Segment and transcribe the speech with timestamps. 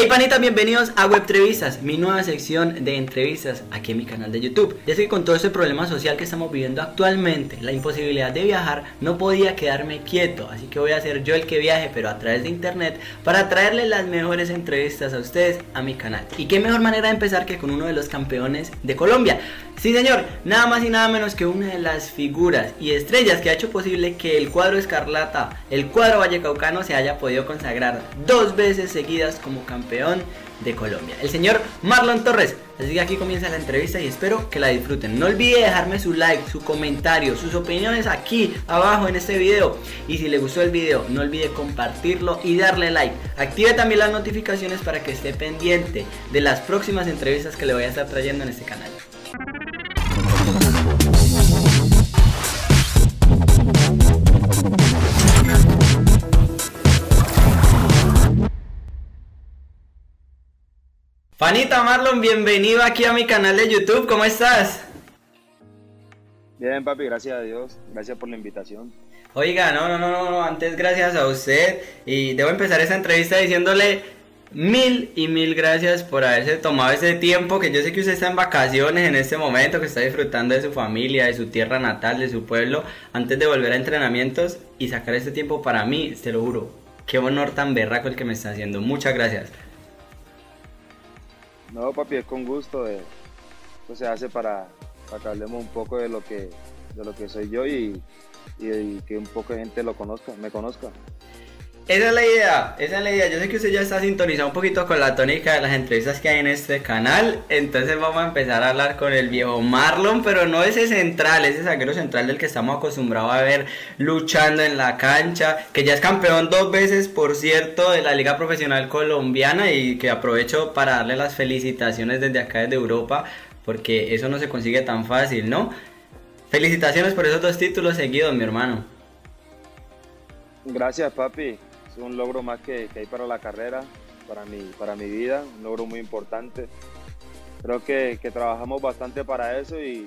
[0.00, 4.32] Hey panitas, bienvenidos a Web Entrevistas, mi nueva sección de entrevistas aquí en mi canal
[4.32, 4.80] de YouTube.
[4.86, 8.44] Ya sé que con todo este problema social que estamos viviendo actualmente, la imposibilidad de
[8.44, 12.08] viajar, no podía quedarme quieto, así que voy a ser yo el que viaje, pero
[12.08, 16.26] a través de internet, para traerles las mejores entrevistas a ustedes a mi canal.
[16.38, 19.38] Y qué mejor manera de empezar que con uno de los campeones de Colombia.
[19.76, 23.48] Sí señor, nada más y nada menos que una de las figuras y estrellas que
[23.48, 28.56] ha hecho posible que el cuadro escarlata, el cuadro vallecaucano se haya podido consagrar dos
[28.56, 31.16] veces seguidas como campeón de Colombia.
[31.22, 32.54] El señor Marlon Torres.
[32.78, 35.18] Así que aquí comienza la entrevista y espero que la disfruten.
[35.18, 39.76] No olvide dejarme su like, su comentario, sus opiniones aquí abajo en este video.
[40.08, 43.14] Y si le gustó el video, no olvide compartirlo y darle like.
[43.36, 47.82] Active también las notificaciones para que esté pendiente de las próximas entrevistas que le voy
[47.82, 48.90] a estar trayendo en este canal.
[61.40, 64.84] Fanita Marlon, bienvenido aquí a mi canal de YouTube, ¿cómo estás?
[66.58, 68.92] Bien, papi, gracias a Dios, gracias por la invitación.
[69.32, 74.02] Oiga, no, no, no, no, antes gracias a usted y debo empezar esta entrevista diciéndole
[74.52, 78.28] mil y mil gracias por haberse tomado ese tiempo, que yo sé que usted está
[78.28, 82.18] en vacaciones en este momento, que está disfrutando de su familia, de su tierra natal,
[82.18, 86.32] de su pueblo, antes de volver a entrenamientos y sacar este tiempo para mí, te
[86.32, 86.70] lo juro.
[87.06, 88.82] Qué honor tan berraco el que me está haciendo.
[88.82, 89.50] Muchas gracias.
[91.72, 92.88] No, papi, es con gusto.
[92.88, 93.00] Eh.
[93.82, 94.68] Esto se hace para,
[95.08, 96.50] para, que hablemos un poco de lo que,
[96.94, 98.00] de lo que soy yo y,
[98.58, 100.88] y, que un poco de gente lo conozca, me conozca.
[101.90, 103.28] Esa es la idea, esa es la idea.
[103.28, 106.20] Yo sé que usted ya está sintonizado un poquito con la tónica de las entrevistas
[106.20, 107.42] que hay en este canal.
[107.48, 111.64] Entonces vamos a empezar a hablar con el viejo Marlon, pero no ese central, ese
[111.64, 113.66] zaguero central del que estamos acostumbrados a ver
[113.98, 118.36] luchando en la cancha, que ya es campeón dos veces, por cierto, de la Liga
[118.36, 123.24] Profesional Colombiana y que aprovecho para darle las felicitaciones desde acá, desde Europa,
[123.64, 125.74] porque eso no se consigue tan fácil, ¿no?
[126.50, 128.84] Felicitaciones por esos dos títulos seguidos, mi hermano.
[130.66, 131.58] Gracias, papi
[131.96, 133.82] es un logro más que, hay para la carrera,
[134.28, 136.68] para mi, para mi vida, un logro muy importante.
[137.62, 140.06] Creo que, trabajamos bastante para eso y,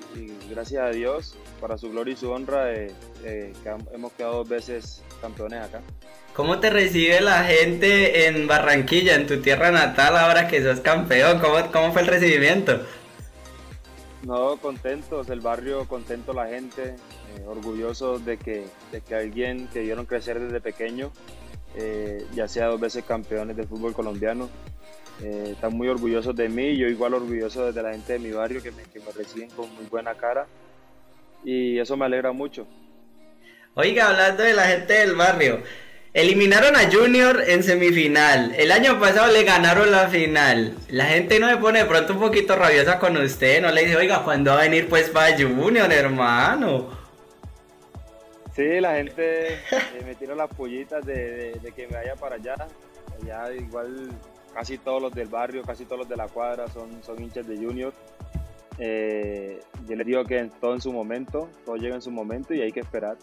[0.50, 2.90] gracias a Dios, para su gloria y su honra, eh,
[3.24, 3.52] eh,
[3.92, 5.80] hemos quedado dos veces campeones acá.
[6.34, 11.38] ¿Cómo te recibe la gente en Barranquilla, en tu tierra natal, ahora que sos campeón?
[11.38, 12.80] ¿Cómo, cómo fue el recibimiento?
[14.24, 16.96] No, contentos, el barrio contento, la gente,
[17.36, 21.12] eh, orgulloso de que, de que alguien que vieron crecer desde pequeño
[21.76, 24.48] eh, ya sea dos veces campeones del fútbol colombiano.
[25.22, 28.62] Eh, están muy orgullosos de mí, yo igual orgulloso de la gente de mi barrio
[28.62, 30.46] que me, que me reciben con muy buena cara
[31.44, 32.66] y eso me alegra mucho.
[33.74, 35.60] Oiga, hablando de la gente del barrio,
[36.12, 41.48] eliminaron a Junior en semifinal, el año pasado le ganaron la final, la gente no
[41.48, 44.60] me pone de pronto un poquito rabiosa con usted, no le dice, oiga, ¿cuándo va
[44.60, 47.03] a venir pues para Junior, hermano?
[48.54, 52.54] Sí, la gente eh, me tira las pollitas de, que me vaya para allá.
[53.20, 54.10] Allá igual
[54.54, 57.56] casi todos los del barrio, casi todos los de la cuadra son, son hinchas de
[57.56, 57.92] Junior.
[58.78, 62.62] Eh, yo les digo que todo en su momento, todo llega en su momento y
[62.62, 63.16] hay que esperar.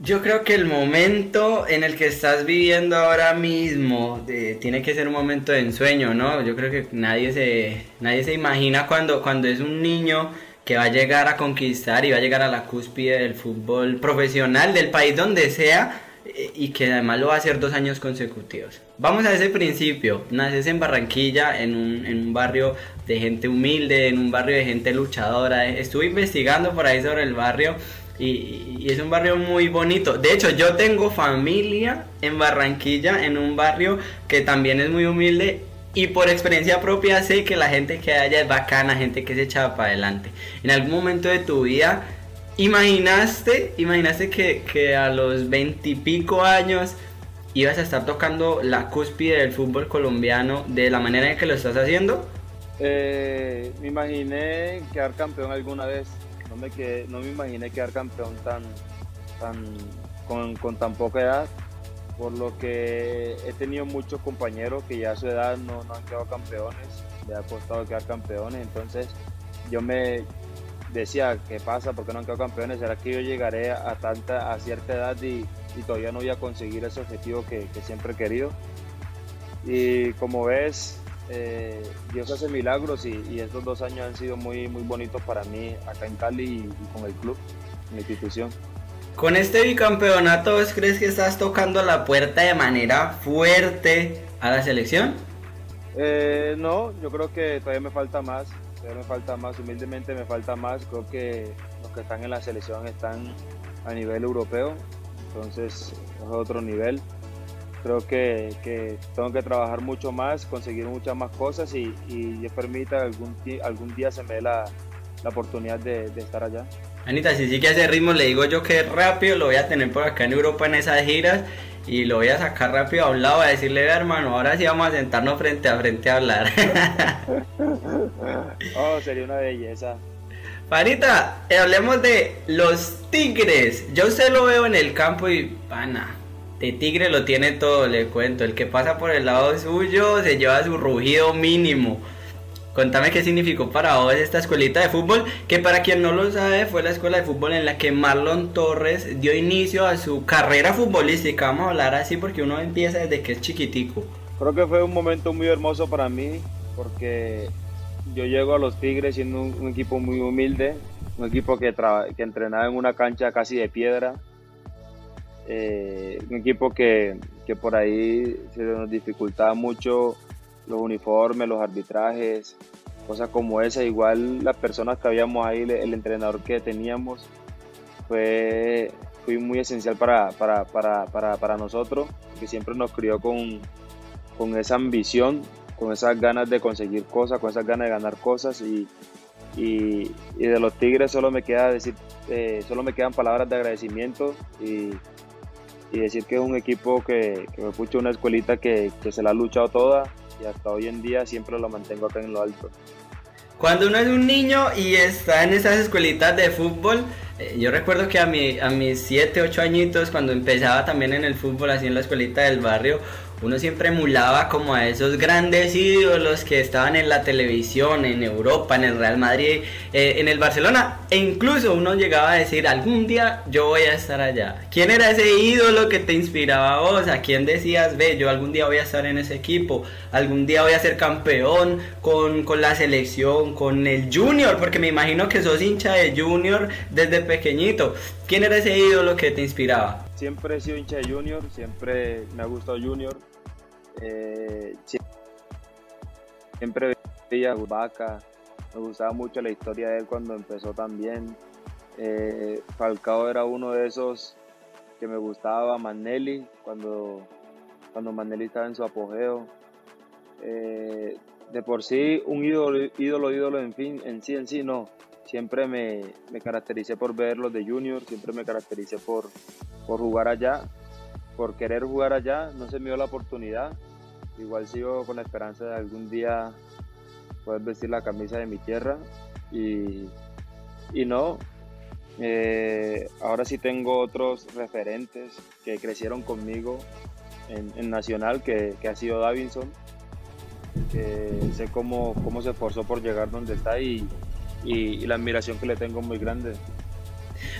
[0.00, 5.06] Yo creo que el momento en el que estás viviendo ahora mismo tiene que ser
[5.06, 6.42] un momento de ensueño, ¿no?
[6.42, 10.32] Yo creo que nadie se, nadie se imagina cuando, cuando es un niño
[10.64, 13.96] que va a llegar a conquistar y va a llegar a la cúspide del fútbol
[13.96, 18.00] profesional del país donde sea eh, y que además lo va a hacer dos años
[18.00, 18.80] consecutivos.
[18.96, 22.76] Vamos a ese principio, naces en Barranquilla, en un, en un barrio
[23.06, 25.66] de gente humilde, en un barrio de gente luchadora.
[25.66, 27.76] Estuve investigando por ahí sobre el barrio
[28.18, 30.18] y, es un barrio muy bonito.
[30.18, 33.98] De hecho, yo tengo familia en Barranquilla, en un barrio
[34.28, 35.62] que también es muy humilde
[35.94, 39.42] y por experiencia propia sé que la gente que hay es bacana, gente que se
[39.42, 40.30] echaba para adelante.
[40.62, 42.02] En algún momento de tu vida,
[42.56, 46.94] imaginaste, imaginaste que, a los veintipico años
[47.54, 51.54] ibas a estar tocando la cúspide del fútbol colombiano de la manera en que lo
[51.54, 52.28] estás haciendo?
[52.80, 56.08] Eh, me imaginé quedar campeón alguna vez.
[56.50, 56.68] No me,
[57.08, 58.62] no me imaginé quedar campeón tan,
[59.38, 59.64] tan,
[60.26, 61.46] con, con tan poca edad
[62.18, 66.26] por lo que he tenido muchos compañeros que ya a su edad no, han quedado
[66.26, 69.08] campeones, le ha costado quedar campeones, entonces
[69.70, 70.24] yo me
[70.92, 71.92] decía, ¿qué pasa?
[71.92, 72.78] ¿Por qué no han quedado campeones?
[72.78, 75.44] ¿Será que yo llegaré a, tanta, a cierta edad y,
[75.86, 78.50] todavía no voy a conseguir ese objetivo que, siempre he querido?
[79.64, 81.00] Y como ves,
[81.30, 81.82] eh,
[82.12, 86.06] Dios hace milagros y, estos dos años han sido muy, muy bonitos para mí acá
[86.06, 87.36] en Cali y, y con el club,
[87.90, 88.50] mi institución.
[89.16, 95.14] Con este bicampeonato, ¿crees que estás tocando la puerta de manera fuerte a la selección?
[95.96, 100.24] Eh, no, yo creo que todavía me falta más, todavía me falta más, humildemente me
[100.24, 103.32] falta más, creo que los que están en la selección están
[103.86, 104.74] a nivel europeo,
[105.28, 107.00] entonces es otro nivel.
[107.84, 113.02] Creo que, que tengo que trabajar mucho más, conseguir muchas más cosas y, y permita
[113.02, 114.64] algún, algún día se me dé la,
[115.22, 116.66] la oportunidad de, de estar allá.
[117.06, 120.04] Anita, si sigue ese ritmo, le digo yo que rápido lo voy a tener por
[120.04, 121.42] acá en Europa en esas giras
[121.86, 124.88] y lo voy a sacar rápido a un lado a decirle, hermano, ahora sí vamos
[124.88, 126.50] a sentarnos frente a frente a hablar.
[128.76, 129.96] oh, sería una belleza.
[130.68, 133.92] Panita, eh, hablemos de los tigres.
[133.92, 136.14] Yo usted lo veo en el campo y, pana,
[136.58, 138.44] de tigre lo tiene todo, le cuento.
[138.44, 142.00] El que pasa por el lado suyo se lleva su rugido mínimo.
[142.74, 146.66] Contame qué significó para vos esta escuelita de fútbol, que para quien no lo sabe
[146.66, 150.74] fue la escuela de fútbol en la que Marlon Torres dio inicio a su carrera
[150.74, 151.46] futbolística.
[151.46, 154.04] Vamos a hablar así porque uno empieza desde que es chiquitico.
[154.40, 156.40] Creo que fue un momento muy hermoso para mí
[156.74, 157.48] porque
[158.12, 160.74] yo llego a los Tigres siendo un, equipo muy humilde,
[161.16, 161.72] un equipo que,
[162.16, 164.14] que entrenaba en una cancha casi de piedra,
[165.46, 170.16] eh, un equipo que, que por ahí se nos dificultaba mucho
[170.66, 172.56] los uniformes, los arbitrajes,
[173.06, 173.82] cosas como esa.
[173.82, 177.28] Igual las personas que habíamos ahí, el entrenador que teníamos,
[178.08, 178.90] fue,
[179.24, 182.08] fue muy esencial para, para, para, para, nosotros,
[182.38, 183.60] que siempre nos crió con,
[184.36, 185.42] con esa ambición,
[185.78, 188.86] con esas ganas de conseguir cosas, con esas ganas de ganar cosas y,
[189.56, 191.94] y, de los Tigres solo me queda decir,
[192.28, 194.90] eh, solo me quedan palabras de agradecimiento y,
[195.92, 199.30] y decir que es un equipo que, me puso una escuelita que, que se la
[199.30, 200.04] ha luchado toda
[200.46, 202.70] hasta hoy en día siempre lo mantengo acá en lo alto.
[203.58, 207.04] Cuando uno es un niño y está en esas escuelitas de fútbol,
[207.58, 211.34] yo recuerdo que a, mi, a mis 7, 8 añitos, cuando empezaba también en el
[211.34, 213.00] fútbol, así en la escuelita del barrio,
[213.42, 218.76] uno siempre emulaba como a esos grandes ídolos que estaban en la televisión, en Europa,
[218.76, 223.06] en el Real Madrid, eh, en el Barcelona, e incluso uno llegaba a decir, algún
[223.06, 224.62] día yo voy a estar allá.
[224.70, 227.08] ¿Quién era ese ídolo que te inspiraba a vos?
[227.08, 229.82] ¿A quién decías, ve, yo algún día voy a estar en ese equipo?
[230.12, 234.56] ¿Algún día voy a ser campeón con, con la selección, con el Junior?
[234.58, 237.94] Porque me imagino que sos hincha de Junior desde pequeñito.
[238.26, 240.04] ¿Quién era ese ídolo que te inspiraba?
[240.14, 243.16] Siempre he sido hincha de Junior, siempre me ha gustado Junior
[244.00, 244.74] eh,
[246.58, 246.94] siempre
[247.30, 248.18] veía a Vaca,
[248.74, 251.36] me gustaba mucho la historia de él cuando empezó también.
[251.96, 254.36] Eh, Falcao era uno de esos
[254.98, 257.26] que me gustaba, Manelli, cuando,
[257.92, 259.46] cuando Manelli estaba en su apogeo.
[260.42, 261.16] Eh,
[261.52, 264.88] de por sí, un ídolo, ídolo, ídolo, en fin, en sí, en sí, no.
[265.26, 269.30] Siempre me, me caractericé por ver los de Junior, siempre me caractericé por,
[269.86, 270.68] por jugar allá
[271.36, 273.72] por querer jugar allá, no se me dio la oportunidad.
[274.38, 276.52] Igual sigo con la esperanza de algún día
[277.44, 278.98] poder vestir la camisa de mi tierra.
[279.52, 280.06] Y,
[280.92, 281.38] y no,
[282.18, 285.32] eh, ahora sí tengo otros referentes
[285.64, 286.78] que crecieron conmigo
[287.48, 289.70] en, Nacional, que, que, ha sido Davinson,
[290.90, 294.08] sé cómo, cómo se esforzó por llegar donde está y,
[294.64, 296.54] y la admiración que le tengo muy grande.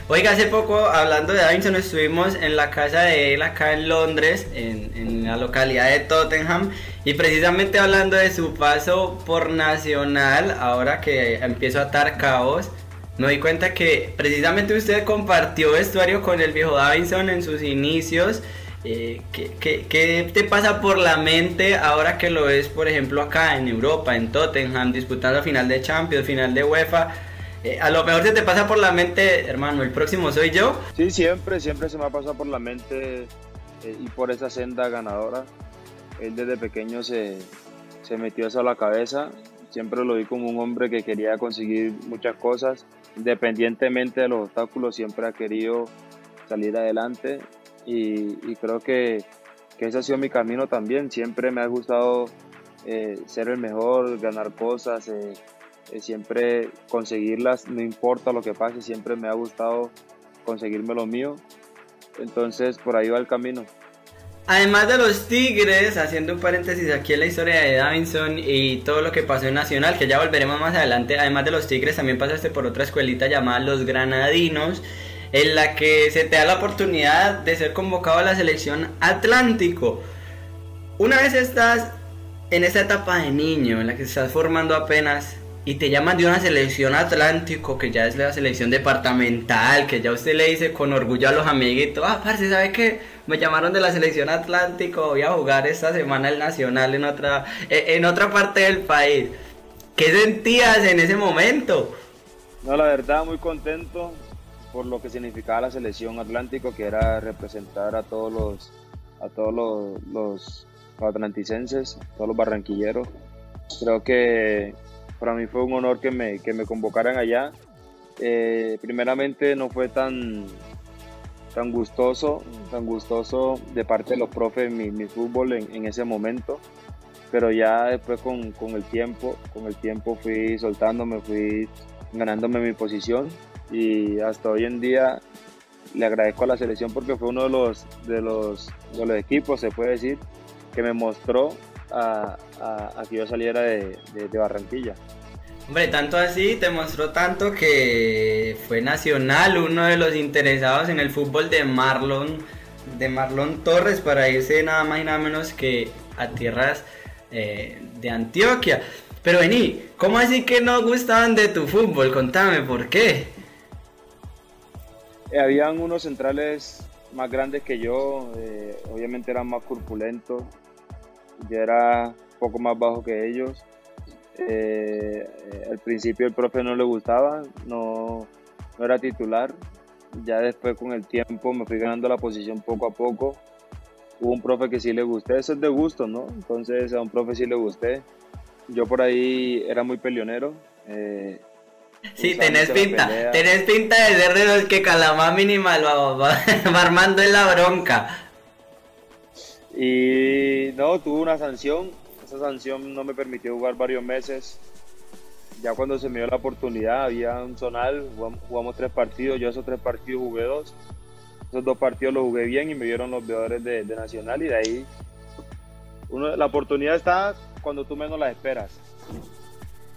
[0.07, 4.47] Oiga, hace poco, hablando de Davinson, estuvimos en la casa de él acá en Londres,
[4.55, 6.71] en, la localidad de Tottenham,
[7.05, 12.71] y precisamente hablando de su paso por Nacional, ahora que empiezo a atar cabos,
[13.17, 18.43] me di cuenta que precisamente usted compartió vestuario con el viejo Davinson en sus inicios.
[18.85, 19.51] Eh, ¿qué,
[19.89, 24.15] qué, te pasa por la mente ahora que lo ves, por ejemplo, acá en Europa,
[24.15, 27.13] en Tottenham, disputando final de Champions, final de UEFA?
[27.65, 30.79] Eh, a lo mejor se te pasa por la mente, hermano, el próximo soy yo.
[30.95, 33.23] Sí, siempre, siempre se me ha pasado por la mente
[33.85, 35.45] eh, y por esa senda ganadora.
[36.21, 37.39] Él desde pequeño se,
[38.03, 39.31] se metió eso a la cabeza.
[39.71, 42.85] Siempre lo vi como un hombre que quería conseguir muchas cosas.
[43.17, 45.87] Independientemente de los obstáculos, siempre ha querido
[46.51, 47.41] salir adelante.
[47.87, 49.25] Y, creo que,
[49.79, 51.11] que, ese ha sido mi camino también.
[51.11, 52.27] Siempre me ha gustado
[52.87, 55.35] eh, ser el mejor, ganar cosas, eh,
[56.01, 59.91] siempre conseguirlas, no importa lo que pase, siempre me ha gustado
[60.45, 61.37] conseguirme lo mío.
[62.19, 63.65] Entonces por ahí va el camino.
[64.47, 69.01] Además de los Tigres, haciendo un paréntesis aquí en la historia de Davinson y todo
[69.01, 72.19] lo que pasó en Nacional, que ya volveremos más adelante, además de los Tigres también
[72.19, 74.83] pasaste por otra escuelita llamada Los Granadinos,
[75.35, 80.01] en la que se te da la oportunidad de ser convocado a la selección Atlántico.
[80.97, 81.91] Una vez estás
[82.53, 86.27] en esa etapa de niño, en la que estás formando apenas, y te llaman de
[86.27, 90.93] una selección Atlántico, que ya es la selección departamental, que ya usted le dice con
[90.93, 93.01] orgullo a los amiguitos, ah, parce, ¿sabe qué?
[93.27, 97.45] me llamaron de la selección Atlántico, voy a jugar esta semana el Nacional en otra,
[97.69, 99.31] e, en otra parte del país.
[99.97, 101.97] ¿Qué sentías en ese momento?
[102.63, 104.13] No, la verdad, muy contento
[104.75, 108.73] por lo que significaba la selección Atlántico, que era representar a todos los,
[109.21, 110.67] a todos los, los
[111.01, 113.07] atlanticenses, todos los barranquilleros.
[113.79, 114.75] Creo que
[115.21, 117.53] para mí fue un honor que me, que me convocaran allá.
[118.19, 120.45] Eh, primeramente no fue tan,
[121.55, 126.03] tan gustoso, tan gustoso de parte de los profes mi, mi fútbol en, en, ese
[126.03, 126.59] momento,
[127.31, 131.69] pero ya después con, con, el tiempo, con el tiempo fui soltándome, fui
[132.13, 133.29] ganándome mi posición
[133.71, 135.21] y hasta hoy en día
[135.95, 139.61] le agradezco a la selección porque fue uno de los, de los, de los equipos,
[139.61, 140.19] se puede decir,
[140.75, 141.57] que me mostró
[141.91, 144.95] a, a, que yo saliera de, de, de, Barranquilla.
[145.69, 151.11] Hombre, tanto así, te mostró tanto que fue Nacional uno de los interesados en el
[151.11, 152.39] fútbol de Marlon,
[152.99, 156.85] de Marlon Torres para irse nada más y nada menos que a tierras
[157.31, 158.83] eh, de Antioquia.
[159.23, 162.13] Pero vení, ¿cómo así que no gustaban de tu fútbol?
[162.13, 163.34] Contame, ¿por qué?
[165.35, 166.81] Eh, habían unos centrales
[167.13, 170.45] más grandes que yo, eh, obviamente eran más corpulentos,
[171.51, 173.65] yo era un poco más bajo que ellos.
[174.39, 175.29] Eh,
[175.69, 178.29] al principio el profe no le gustaba, no,
[178.79, 179.53] era titular.
[180.25, 183.37] Ya después con el tiempo me fui ganando la posición poco a poco.
[184.21, 186.29] Hubo un profe que sí le gusté, eso es de gusto, ¿no?
[186.29, 188.03] Entonces a un profe sí le gusté.
[188.69, 190.55] Yo por ahí era muy peleonero.
[192.15, 196.39] Sí, tenés pinta, tenés pinta de ser de los que Calamá minimal va, va,
[196.75, 198.25] va armando en la bronca.
[199.77, 201.91] Y no, tuve una sanción.
[202.25, 204.59] Esa sanción no me permitió jugar varios meses.
[205.63, 209.41] Ya cuando se me dio la oportunidad, había un zonal, jugamos, jugamos tres partidos.
[209.41, 210.75] Yo esos tres partidos jugué dos.
[211.49, 214.43] Esos dos partidos los jugué bien y me dieron los veedores de, de, Nacional.
[214.43, 214.87] Y de ahí,
[216.11, 218.71] uno, la oportunidad está cuando tú menos la esperas.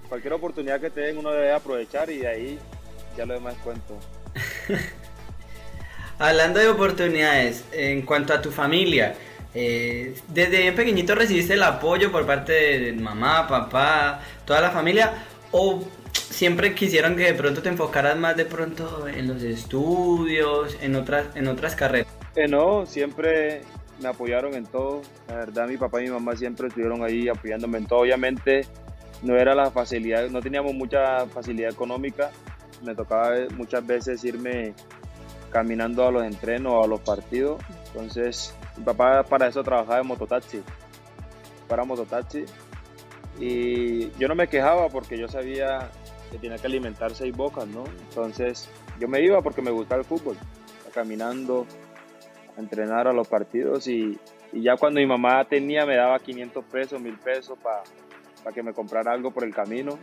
[0.09, 2.59] Cualquier oportunidad que te den, uno debe aprovechar y de ahí
[3.17, 3.97] ya lo demás cuento.
[6.19, 9.15] Hablando de oportunidades, en cuanto a tu familia,
[9.53, 15.13] eh, desde bien pequeñito recibiste el apoyo por parte de mamá, papá, toda la familia,
[15.51, 20.95] o siempre quisieron que de pronto te enfocaras más de pronto en los estudios, en
[20.95, 22.07] otras, en otras carreras.
[22.35, 23.61] Eh, no, siempre
[24.01, 25.01] me apoyaron en todo.
[25.27, 27.99] La verdad, mi papá y mi mamá siempre estuvieron ahí apoyándome en todo.
[27.99, 28.65] Obviamente
[29.21, 32.31] no era la facilidad, no teníamos mucha facilidad económica.
[32.83, 34.73] Me tocaba muchas veces irme
[35.51, 37.61] caminando a los entrenos o a los partidos.
[37.87, 40.61] Entonces, mi papá para eso trabajaba en mototaxi.
[41.67, 42.45] Para mototaxi.
[43.39, 45.89] Y yo no me quejaba porque yo sabía
[46.31, 47.85] que tenía que alimentar seis bocas, ¿no?
[48.09, 48.69] Entonces,
[48.99, 50.37] yo me iba porque me gustaba el fútbol.
[50.93, 51.65] Caminando,
[52.57, 54.19] entrenar a los partidos y,
[54.51, 57.83] y ya cuando mi mamá tenía me daba 500 pesos, 1000 pesos para
[58.43, 59.97] para que me comprara algo por el camino.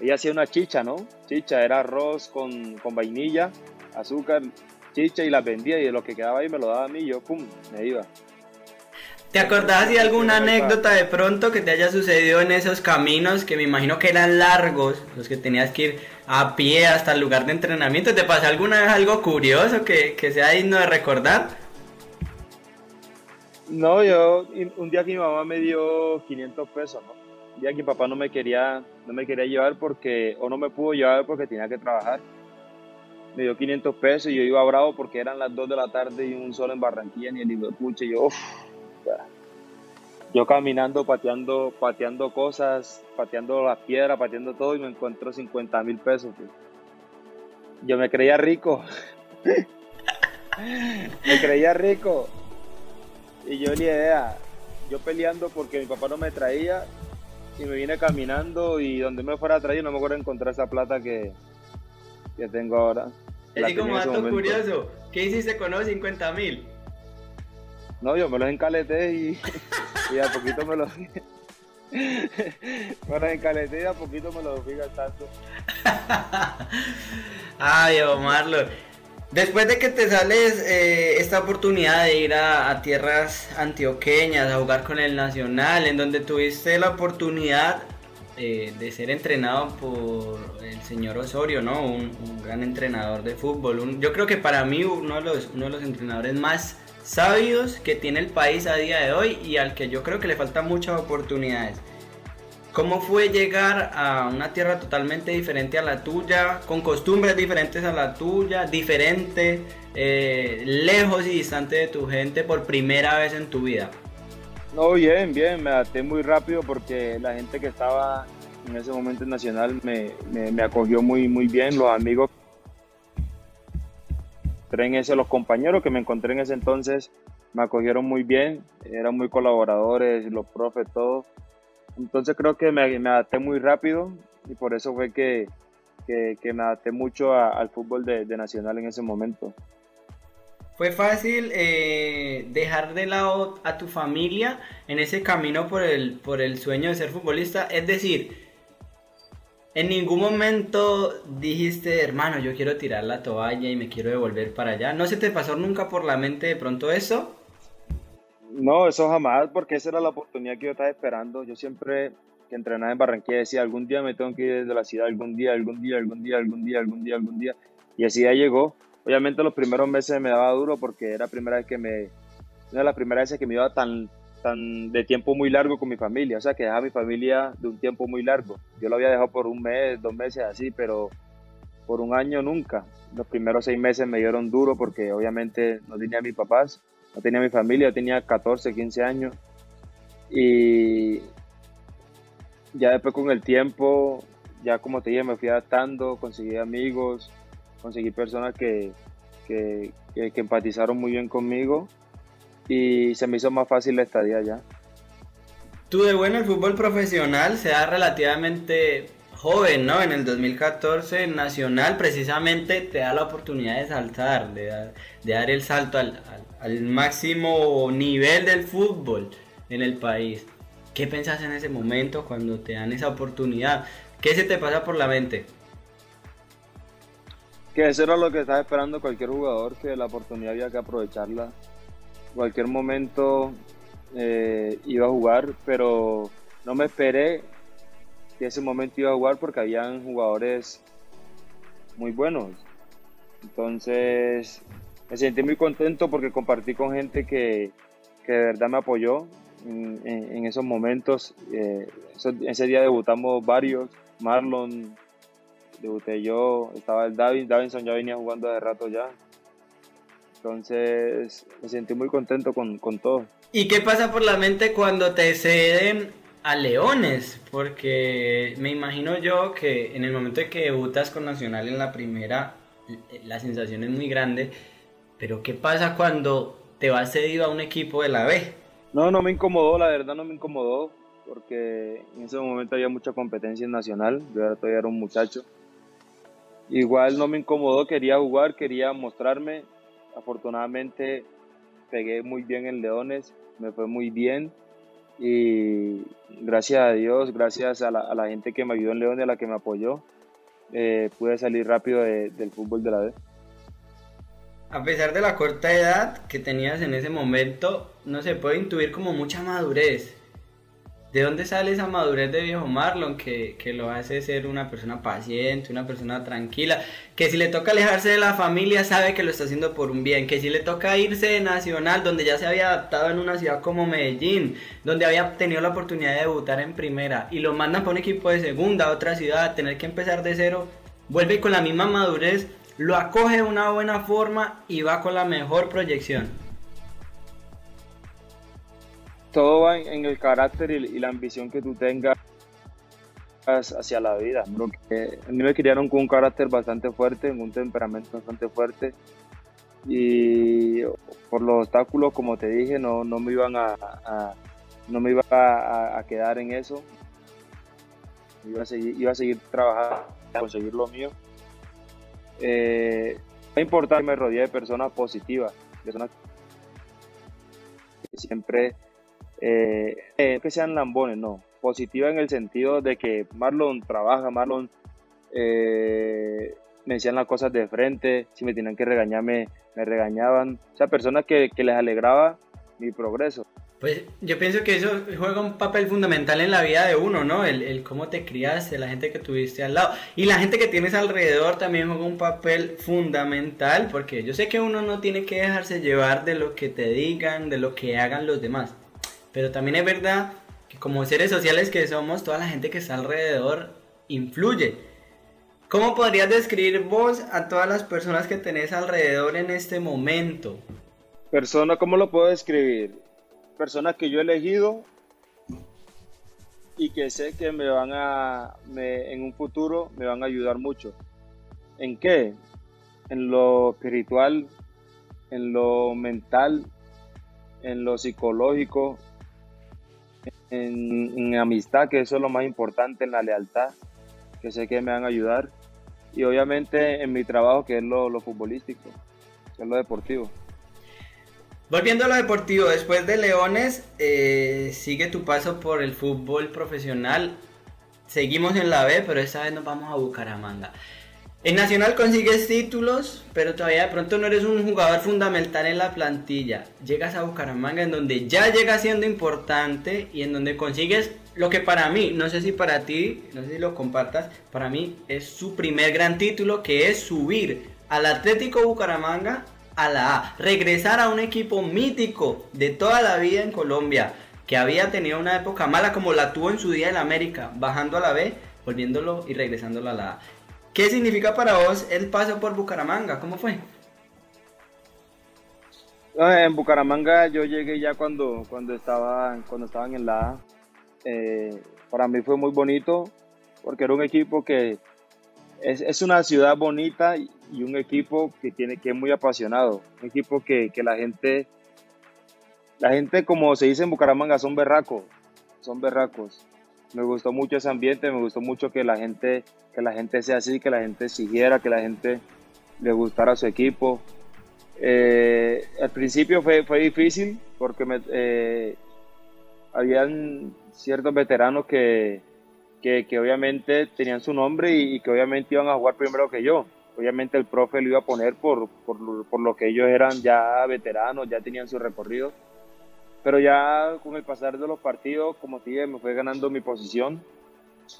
[0.00, 0.96] Ella hacía una chicha, ¿no?
[1.26, 3.50] Chicha, era arroz con, con vainilla,
[3.94, 4.42] azúcar,
[4.94, 7.00] chicha y las vendía y de lo que quedaba ahí me lo daba a mí
[7.00, 8.02] y yo, pum, me iba.
[9.32, 13.56] ¿Te acordás de alguna anécdota de pronto que te haya sucedido en esos caminos que
[13.56, 17.46] me imagino que eran largos, los que tenías que ir a pie hasta el lugar
[17.46, 18.12] de entrenamiento?
[18.12, 21.48] ¿Te pasó alguna vez algo curioso que, que sea digno de recordar?
[23.68, 27.19] No, yo un día que mi mamá me dio 500 pesos, ¿no?
[27.58, 30.92] Día que papá no me quería no me quería llevar porque o no me pudo
[30.92, 32.20] llevar porque tenía que trabajar.
[33.36, 36.26] Me dio 500 pesos y yo iba bravo porque eran las 2 de la tarde
[36.26, 38.04] y un sol en Barranquilla ni el pucha.
[38.04, 38.28] Y yo
[40.32, 45.98] yo caminando pateando pateando cosas pateando las piedras pateando todo y me encuentro 50 mil
[45.98, 46.32] pesos
[47.82, 48.82] yo me creía rico.
[51.24, 52.28] Me creía rico.
[53.46, 54.36] Y yo ni idea.
[54.90, 56.84] Yo peleando porque mi papá no me traía
[57.60, 60.66] y me vine caminando y donde me fuera a traer no me acuerdo encontrar esa
[60.68, 61.32] plata que,
[62.36, 63.08] que tengo ahora.
[63.62, 66.66] Así como dato curioso, ¿qué hiciste con los 50 mil?
[68.00, 69.38] No, yo me los encaleté y,
[70.14, 70.90] y a poquito me los...
[71.90, 75.28] me los encaleté y a poquito me los fui gastando.
[77.58, 78.58] Ay, Omarlo.
[79.32, 84.82] Después de que te sales eh, esta oportunidad de ir a, tierras antioqueñas, a jugar
[84.82, 87.84] con el Nacional, en donde tuviste la oportunidad
[88.36, 91.80] eh, de ser entrenado por el señor Osorio, ¿no?
[91.80, 94.00] Un, gran entrenador de fútbol.
[94.00, 97.94] Yo creo que para mí uno de, los, uno de los entrenadores más sabios que
[97.94, 100.66] tiene el país a día de hoy y al que yo creo que le faltan
[100.66, 101.76] muchas oportunidades.
[102.72, 107.92] ¿Cómo fue llegar a una tierra totalmente diferente a la tuya, con costumbres diferentes a
[107.92, 109.62] la tuya, diferente
[109.94, 113.90] eh, lejos y distante de tu gente por primera vez en tu vida?
[114.76, 118.24] No, bien, bien, me adapté muy rápido porque la gente que estaba
[118.68, 122.30] en ese momento en Nacional me, me, acogió muy, muy bien, los amigos
[124.72, 127.10] en ese, los compañeros que me encontré en ese entonces
[127.52, 131.26] me acogieron muy bien, eran muy colaboradores, los profes, todo.
[132.00, 134.12] Entonces creo que me, me adapté muy rápido
[134.48, 135.48] y por eso fue que,
[136.06, 139.54] que, me adapté mucho al fútbol de, de Nacional en ese momento.
[140.76, 146.40] ¿Fue fácil eh, dejar de lado a tu familia en ese camino por el, por
[146.40, 147.64] el sueño de ser futbolista?
[147.64, 148.48] Es decir,
[149.74, 154.70] en ningún momento dijiste, hermano, yo quiero tirar la toalla y me quiero devolver para
[154.70, 154.94] allá.
[154.94, 157.39] ¿No se te pasó nunca por la mente de pronto eso?
[158.52, 161.44] No, eso jamás, porque esa era la oportunidad que yo estaba esperando.
[161.44, 162.12] Yo siempre
[162.48, 165.36] que entrenaba en Barranquilla decía, algún día me tengo que ir desde la ciudad, algún
[165.36, 167.54] día, algún día, algún día, algún día, algún día, algún día.
[167.96, 168.74] Y así ya llegó.
[169.04, 172.08] Obviamente los primeros meses me daba duro porque era la primera vez que me,
[172.72, 174.08] una de las primeras que me iba tan,
[174.42, 177.68] tan de tiempo muy largo con mi familia, o sea, que dejaba mi familia de
[177.68, 178.56] un tiempo muy largo.
[178.80, 181.08] Yo lo había dejado por un mes, dos meses así, pero
[181.86, 182.84] por un año nunca.
[183.14, 186.82] Los primeros seis meses me dieron duro porque obviamente no tenía a mis papás,
[187.14, 189.34] no tenía mi familia, yo tenía 14, 15 años.
[190.30, 191.20] Y
[192.74, 194.24] ya después con el tiempo,
[194.62, 197.30] ya como te dije, me fui adaptando, conseguí amigos,
[197.82, 198.92] conseguí personas que,
[199.46, 201.88] que, empatizaron muy bien conmigo
[202.68, 204.60] y se me hizo más fácil la estadía ya.
[205.88, 209.08] Tú de bueno el fútbol profesional se da relativamente
[209.40, 210.02] joven, ¿no?
[210.02, 214.92] En el 2014 Nacional precisamente te da la oportunidad de saltar, de
[215.24, 219.30] dar, el salto al, máximo nivel del fútbol
[219.70, 220.44] en el país.
[220.92, 223.86] ¿Qué pensás en ese momento cuando te dan esa oportunidad?
[224.20, 225.46] ¿Qué se te pasa por la mente?
[227.74, 231.50] que eso era lo que estaba esperando cualquier jugador, que la oportunidad había que aprovecharla.
[232.34, 233.52] Cualquier momento
[234.14, 236.28] eh, iba a jugar, pero
[236.66, 237.42] no me esperé
[238.40, 240.82] que ese momento iba a jugar porque habían jugadores
[241.98, 242.48] muy buenos.
[243.42, 244.62] Entonces
[245.10, 247.70] me sentí muy contento porque compartí con gente que,
[248.24, 249.26] que de verdad me apoyó
[249.66, 251.34] en, esos momentos.
[251.52, 251.86] Eh,
[252.46, 254.96] ese día debutamos varios, Marlon,
[255.82, 259.10] debuté yo, estaba el David, Davinson ya venía jugando de rato ya.
[260.36, 263.26] Entonces me sentí muy contento con, con todo.
[263.52, 267.40] ¿Y qué pasa por la mente cuando te ceden a Leones?
[267.50, 271.92] Porque me imagino yo que en el momento de que debutas con Nacional en la
[271.92, 272.54] primera,
[273.24, 274.50] la sensación es muy grande.
[275.18, 278.54] Pero ¿qué pasa cuando te vas cedido a un equipo de la B?
[278.92, 280.90] No, no me incomodó, la verdad no me incomodó,
[281.26, 285.42] porque en ese momento había mucha competencia en Nacional, yo todavía era un muchacho.
[286.70, 289.64] Igual no me incomodó, quería jugar, quería mostrarme.
[290.16, 291.24] Afortunadamente
[291.90, 294.52] pegué muy bien en Leones, me fue muy bien.
[295.20, 296.02] Y
[296.40, 299.46] gracias a Dios, gracias a la, gente que me ayudó en Leones, a la que
[299.46, 300.02] me apoyó,
[300.72, 303.12] eh, pude salir rápido del fútbol de la D.
[304.70, 308.92] A pesar de la corta edad que tenías en ese momento, no se puede intuir
[308.92, 310.16] como mucha madurez.
[311.12, 315.72] ¿De dónde sale esa madurez de viejo Marlon que, lo hace ser una persona paciente,
[315.72, 316.84] una persona tranquila?
[317.16, 320.04] Que si le toca alejarse de la familia sabe que lo está haciendo por un
[320.04, 320.28] bien.
[320.28, 323.60] Que si le toca irse de Nacional, donde ya se había adaptado en una ciudad
[323.60, 327.92] como Medellín, donde había tenido la oportunidad de debutar en primera, y lo mandan para
[327.92, 330.68] un equipo de segunda, otra ciudad, tener que empezar de cero,
[331.08, 332.46] vuelve con la misma madurez,
[332.78, 336.49] lo acoge de una buena forma y va con la mejor proyección
[339.32, 342.18] todo va en, el carácter y, la ambición que tú tengas
[343.46, 344.44] hacia la vida.
[344.46, 348.94] a mí me criaron con un carácter bastante fuerte, un temperamento bastante fuerte
[349.86, 350.82] y
[351.30, 354.34] por los obstáculos, como te dije, no, no me iban a,
[354.88, 356.82] no me iba a, quedar en eso.
[358.44, 361.10] Iba a seguir, iba a seguir trabajando para conseguir lo mío.
[362.40, 363.18] Eh,
[363.54, 365.52] es importante que me rodee de personas positivas,
[365.84, 366.10] personas
[368.10, 368.74] que siempre
[369.40, 371.42] eh, que sean lambones, no.
[371.60, 374.70] Positiva en el sentido de que Marlon trabaja, Marlon
[375.32, 380.58] eh, me decían las cosas de frente, si me tenían que regañar me, regañaban.
[380.74, 382.38] O sea, personas que, les alegraba
[382.78, 383.46] mi progreso.
[383.78, 387.46] Pues yo pienso que eso juega un papel fundamental en la vida de uno, ¿no?
[387.46, 389.94] El, el, cómo te criaste, la gente que tuviste al lado.
[390.16, 394.60] Y la gente que tienes alrededor también juega un papel fundamental, porque yo sé que
[394.60, 398.26] uno no tiene que dejarse llevar de lo que te digan, de lo que hagan
[398.26, 398.74] los demás.
[399.32, 400.32] Pero también es verdad
[400.68, 403.70] que como seres sociales que somos, toda la gente que está alrededor
[404.08, 404.76] influye.
[405.68, 410.58] ¿Cómo podrías describir vos a todas las personas que tenés alrededor en este momento?
[411.30, 413.00] Persona, ¿cómo lo puedo describir?
[413.56, 414.82] Personas que yo he elegido
[416.76, 420.92] y que sé que me van a, en un futuro me van a ayudar mucho.
[421.78, 422.34] ¿En qué?
[423.08, 424.48] En lo espiritual,
[425.30, 426.64] en lo mental,
[427.62, 428.98] en lo psicológico,
[430.50, 433.70] en, amistad, que eso es lo más importante, en la lealtad,
[434.40, 435.50] que sé que me van a ayudar
[436.12, 438.90] y obviamente en mi trabajo que es lo, futbolístico,
[439.56, 440.30] que es lo deportivo.
[441.68, 447.36] Volviendo a lo deportivo, después de Leones, eh, sigue tu paso por el fútbol profesional.
[448.08, 450.72] Seguimos en la B, pero esta vez nos vamos a Bucaramanga.
[451.42, 455.94] En Nacional consigues títulos, pero todavía de pronto no eres un jugador fundamental en la
[455.94, 456.66] plantilla.
[456.84, 461.60] Llegas a Bucaramanga en donde ya llega siendo importante y en donde consigues lo que
[461.60, 465.30] para mí, no sé si para ti, no sé si lo compartas, para mí es
[465.30, 471.08] su primer gran título que es subir al Atlético Bucaramanga a la A, regresar a
[471.08, 474.12] un equipo mítico de toda la vida en Colombia,
[474.46, 477.96] que había tenido una época mala como la tuvo en su día en América, bajando
[477.96, 478.34] a la B,
[478.66, 480.18] volviéndolo y regresándolo a la A.
[480.72, 483.18] ¿Qué significa para vos el paso por Bucaramanga?
[483.18, 483.58] ¿Cómo fue?
[486.14, 490.40] En Bucaramanga yo llegué ya cuando, cuando, estaba, cuando estaban en la A.
[491.04, 493.04] Eh, para mí fue muy bonito
[493.64, 494.78] porque era un equipo que
[495.60, 499.82] es, es, una ciudad bonita y un equipo que, tiene, que es muy apasionado.
[500.00, 501.48] Un equipo que, que la gente,
[502.78, 505.02] la gente como se dice en Bucaramanga, son berracos,
[505.60, 506.46] son berracos
[506.94, 510.38] me gustó mucho ese ambiente, me gustó mucho que la gente, que la gente sea
[510.38, 512.20] así, que la gente exigiera, que la gente
[512.80, 514.00] le gustara su equipo.
[514.80, 518.76] Eh, al principio fue, fue difícil porque me, eh,
[519.72, 522.20] habían ciertos veteranos que,
[522.82, 526.42] que, que, obviamente tenían su nombre y, y, que obviamente iban a jugar primero que
[526.42, 526.66] yo.
[526.96, 530.64] Obviamente el profe lo iba a poner por, por, por lo que ellos eran ya
[530.66, 532.32] veteranos, ya tenían su recorrido
[533.22, 536.60] pero ya con el pasar de los partidos, como te dije, me fue ganando mi
[536.60, 537.22] posición.